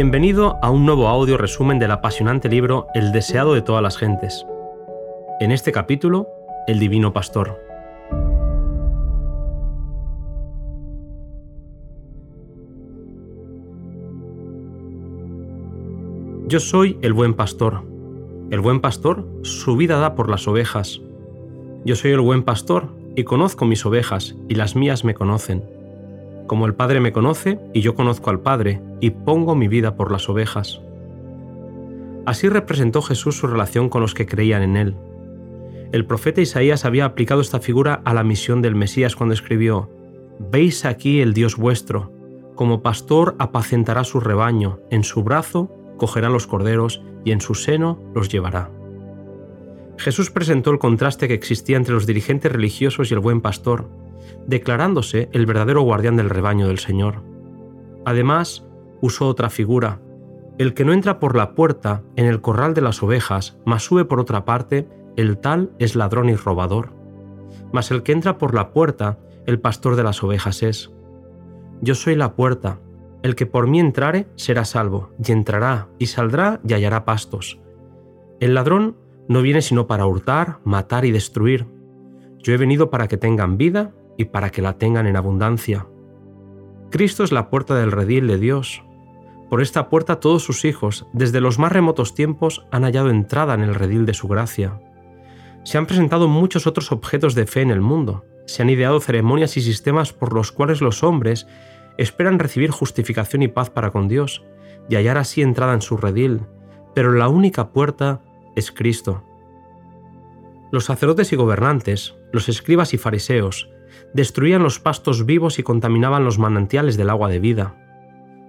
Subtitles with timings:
[0.00, 4.46] Bienvenido a un nuevo audio resumen del apasionante libro El deseado de todas las gentes.
[5.40, 6.28] En este capítulo,
[6.68, 7.60] El Divino Pastor.
[16.46, 17.82] Yo soy el buen pastor.
[18.52, 21.00] El buen pastor su vida da por las ovejas.
[21.84, 22.86] Yo soy el buen pastor
[23.16, 25.77] y conozco mis ovejas y las mías me conocen.
[26.48, 30.10] Como el Padre me conoce y yo conozco al Padre y pongo mi vida por
[30.10, 30.80] las ovejas.
[32.24, 34.96] Así representó Jesús su relación con los que creían en él.
[35.92, 39.90] El profeta Isaías había aplicado esta figura a la misión del Mesías cuando escribió,
[40.38, 42.12] Veis aquí el Dios vuestro,
[42.54, 48.00] como pastor apacentará su rebaño, en su brazo cogerá los corderos y en su seno
[48.14, 48.70] los llevará.
[49.98, 53.88] Jesús presentó el contraste que existía entre los dirigentes religiosos y el buen pastor,
[54.46, 57.22] declarándose el verdadero guardián del rebaño del Señor.
[58.04, 58.66] Además,
[59.00, 60.00] usó otra figura.
[60.58, 64.04] El que no entra por la puerta en el corral de las ovejas, mas sube
[64.04, 66.92] por otra parte, el tal es ladrón y robador.
[67.72, 70.92] Mas el que entra por la puerta, el pastor de las ovejas es.
[71.80, 72.80] Yo soy la puerta,
[73.22, 77.60] el que por mí entrare será salvo, y entrará, y saldrá, y hallará pastos.
[78.40, 78.96] El ladrón
[79.28, 81.66] no viene sino para hurtar, matar y destruir.
[82.38, 85.86] Yo he venido para que tengan vida y para que la tengan en abundancia.
[86.90, 88.82] Cristo es la puerta del redil de Dios.
[89.48, 93.62] Por esta puerta todos sus hijos, desde los más remotos tiempos, han hallado entrada en
[93.62, 94.80] el redil de su gracia.
[95.64, 98.24] Se han presentado muchos otros objetos de fe en el mundo.
[98.46, 101.46] Se han ideado ceremonias y sistemas por los cuales los hombres
[101.96, 104.44] esperan recibir justificación y paz para con Dios,
[104.88, 106.40] y hallar así entrada en su redil,
[106.94, 108.22] pero la única puerta
[108.56, 109.22] es Cristo.
[110.70, 113.70] Los sacerdotes y gobernantes, los escribas y fariseos,
[114.14, 117.74] destruían los pastos vivos y contaminaban los manantiales del agua de vida.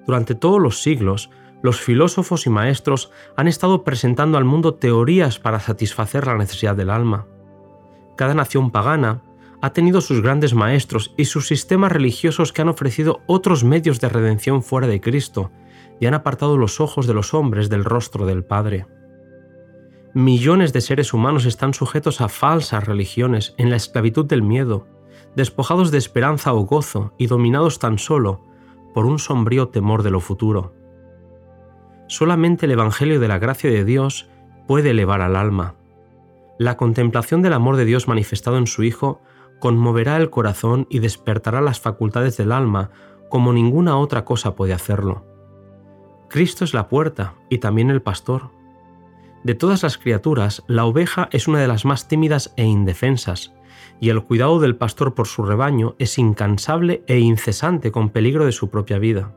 [0.05, 1.29] Durante todos los siglos,
[1.61, 6.89] los filósofos y maestros han estado presentando al mundo teorías para satisfacer la necesidad del
[6.89, 7.27] alma.
[8.15, 9.21] Cada nación pagana
[9.61, 14.09] ha tenido sus grandes maestros y sus sistemas religiosos que han ofrecido otros medios de
[14.09, 15.51] redención fuera de Cristo
[15.99, 18.87] y han apartado los ojos de los hombres del rostro del Padre.
[20.13, 24.87] Millones de seres humanos están sujetos a falsas religiones en la esclavitud del miedo,
[25.39, 28.41] despojados de esperanza o gozo y dominados tan solo
[28.93, 30.73] por un sombrío temor de lo futuro.
[32.07, 34.29] Solamente el Evangelio de la gracia de Dios
[34.67, 35.75] puede elevar al alma.
[36.57, 39.21] La contemplación del amor de Dios manifestado en su Hijo
[39.61, 42.91] conmoverá el corazón y despertará las facultades del alma
[43.29, 45.23] como ninguna otra cosa puede hacerlo.
[46.27, 48.49] Cristo es la puerta y también el pastor.
[49.43, 53.53] De todas las criaturas, la oveja es una de las más tímidas e indefensas,
[54.01, 58.51] y el cuidado del pastor por su rebaño es incansable e incesante con peligro de
[58.51, 59.33] su propia vida.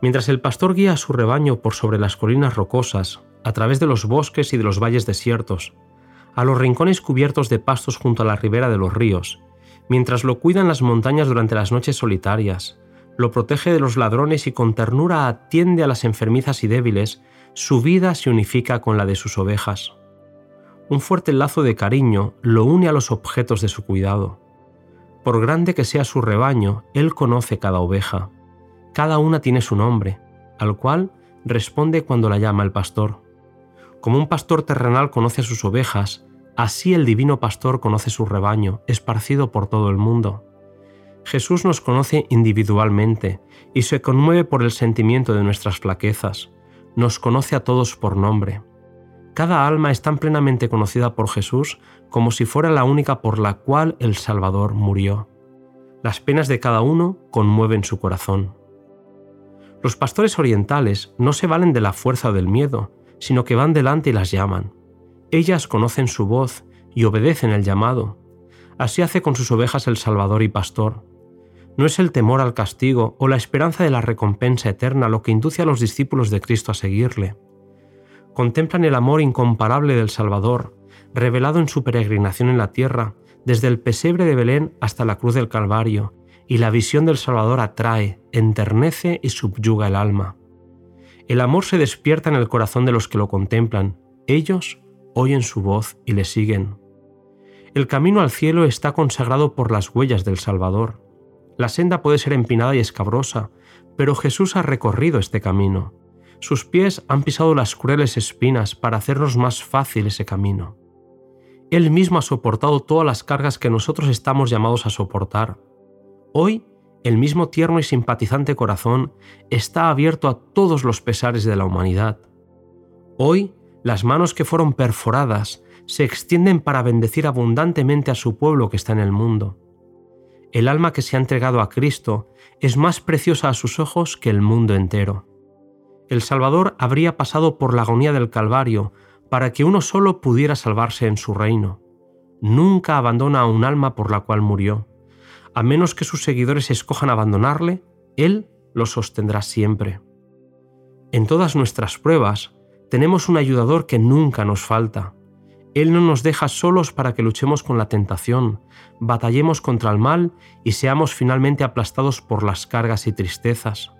[0.00, 3.86] Mientras el pastor guía a su rebaño por sobre las colinas rocosas, a través de
[3.86, 5.72] los bosques y de los valles desiertos,
[6.34, 9.40] a los rincones cubiertos de pastos junto a la ribera de los ríos,
[9.88, 12.78] mientras lo cuidan las montañas durante las noches solitarias,
[13.16, 17.22] lo protege de los ladrones y con ternura atiende a las enfermizas y débiles,
[17.58, 19.92] su vida se unifica con la de sus ovejas.
[20.88, 24.38] Un fuerte lazo de cariño lo une a los objetos de su cuidado.
[25.24, 28.30] Por grande que sea su rebaño, él conoce cada oveja.
[28.94, 30.20] Cada una tiene su nombre,
[30.60, 31.10] al cual
[31.44, 33.22] responde cuando la llama el pastor.
[34.00, 38.82] Como un pastor terrenal conoce a sus ovejas, Así el divino pastor conoce su rebaño,
[38.86, 40.44] esparcido por todo el mundo.
[41.24, 43.40] Jesús nos conoce individualmente
[43.74, 46.50] y se conmueve por el sentimiento de nuestras flaquezas.
[46.96, 48.62] Nos conoce a todos por nombre.
[49.34, 51.78] Cada alma es tan plenamente conocida por Jesús
[52.10, 55.28] como si fuera la única por la cual el Salvador murió.
[56.02, 58.54] Las penas de cada uno conmueven su corazón.
[59.82, 64.10] Los pastores orientales no se valen de la fuerza del miedo, sino que van delante
[64.10, 64.72] y las llaman.
[65.30, 68.18] Ellas conocen su voz y obedecen el llamado.
[68.78, 71.04] Así hace con sus ovejas el Salvador y Pastor.
[71.78, 75.30] No es el temor al castigo o la esperanza de la recompensa eterna lo que
[75.30, 77.36] induce a los discípulos de Cristo a seguirle.
[78.34, 80.76] Contemplan el amor incomparable del Salvador,
[81.14, 83.14] revelado en su peregrinación en la tierra,
[83.44, 86.14] desde el pesebre de Belén hasta la cruz del Calvario,
[86.48, 90.34] y la visión del Salvador atrae, enternece y subyuga el alma.
[91.28, 93.96] El amor se despierta en el corazón de los que lo contemplan.
[94.26, 94.80] Ellos
[95.14, 96.76] oyen su voz y le siguen.
[97.72, 101.07] El camino al cielo está consagrado por las huellas del Salvador.
[101.58, 103.50] La senda puede ser empinada y escabrosa,
[103.96, 105.92] pero Jesús ha recorrido este camino.
[106.40, 110.76] Sus pies han pisado las crueles espinas para hacernos más fácil ese camino.
[111.70, 115.58] Él mismo ha soportado todas las cargas que nosotros estamos llamados a soportar.
[116.32, 116.64] Hoy
[117.04, 119.12] el mismo tierno y simpatizante corazón
[119.50, 122.18] está abierto a todos los pesares de la humanidad.
[123.18, 128.76] Hoy, las manos que fueron perforadas se extienden para bendecir abundantemente a su pueblo que
[128.76, 129.58] está en el mundo.
[130.52, 132.28] El alma que se ha entregado a Cristo
[132.60, 135.26] es más preciosa a sus ojos que el mundo entero.
[136.08, 138.92] El Salvador habría pasado por la agonía del Calvario
[139.30, 141.82] para que uno solo pudiera salvarse en su reino.
[142.40, 144.88] Nunca abandona a un alma por la cual murió.
[145.54, 147.82] A menos que sus seguidores escojan abandonarle,
[148.16, 150.00] Él lo sostendrá siempre.
[151.12, 152.54] En todas nuestras pruebas
[152.90, 155.14] tenemos un ayudador que nunca nos falta.
[155.74, 158.60] Él no nos deja solos para que luchemos con la tentación,
[159.00, 160.32] batallemos contra el mal
[160.64, 163.92] y seamos finalmente aplastados por las cargas y tristezas.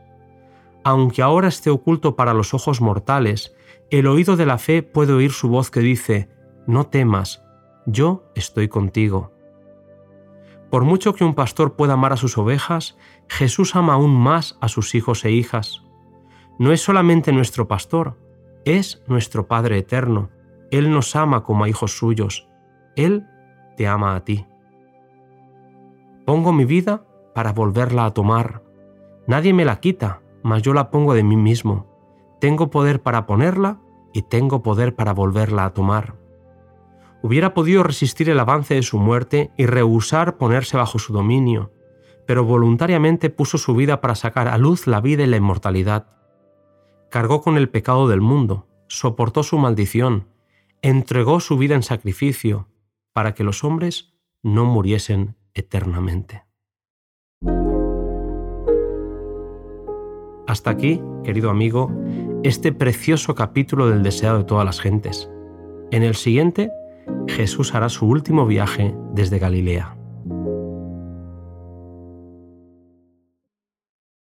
[0.85, 3.55] Aunque ahora esté oculto para los ojos mortales,
[3.91, 6.31] el oído de la fe puede oír su voz que dice,
[6.67, 7.43] No temas,
[7.87, 9.33] yo estoy contigo.
[10.71, 12.99] Por mucho que un pastor pueda amar a sus ovejas,
[13.29, 15.83] Jesús ama aún más a sus hijos e hijas.
[16.59, 18.19] No es solamente nuestro pastor,
[18.65, 20.29] es nuestro Padre eterno.
[20.71, 22.49] Él nos ama como a hijos suyos.
[22.97, 23.27] Él
[23.77, 24.47] te ama a ti.
[26.27, 27.05] Pongo mi vida
[27.35, 28.63] para volverla a tomar.
[29.27, 31.87] Nadie me la quita, mas yo la pongo de mí mismo.
[32.41, 33.81] Tengo poder para ponerla
[34.13, 36.17] y tengo poder para volverla a tomar.
[37.23, 41.73] Hubiera podido resistir el avance de su muerte y rehusar ponerse bajo su dominio,
[42.27, 46.07] pero voluntariamente puso su vida para sacar a luz la vida y la inmortalidad.
[47.11, 50.29] Cargó con el pecado del mundo, soportó su maldición,
[50.83, 52.69] entregó su vida en sacrificio,
[53.13, 56.45] para que los hombres no muriesen eternamente.
[60.47, 61.93] Hasta aquí, querido amigo,
[62.43, 65.31] este precioso capítulo del deseado de todas las gentes.
[65.91, 66.71] En el siguiente,
[67.27, 69.98] Jesús hará su último viaje desde Galilea.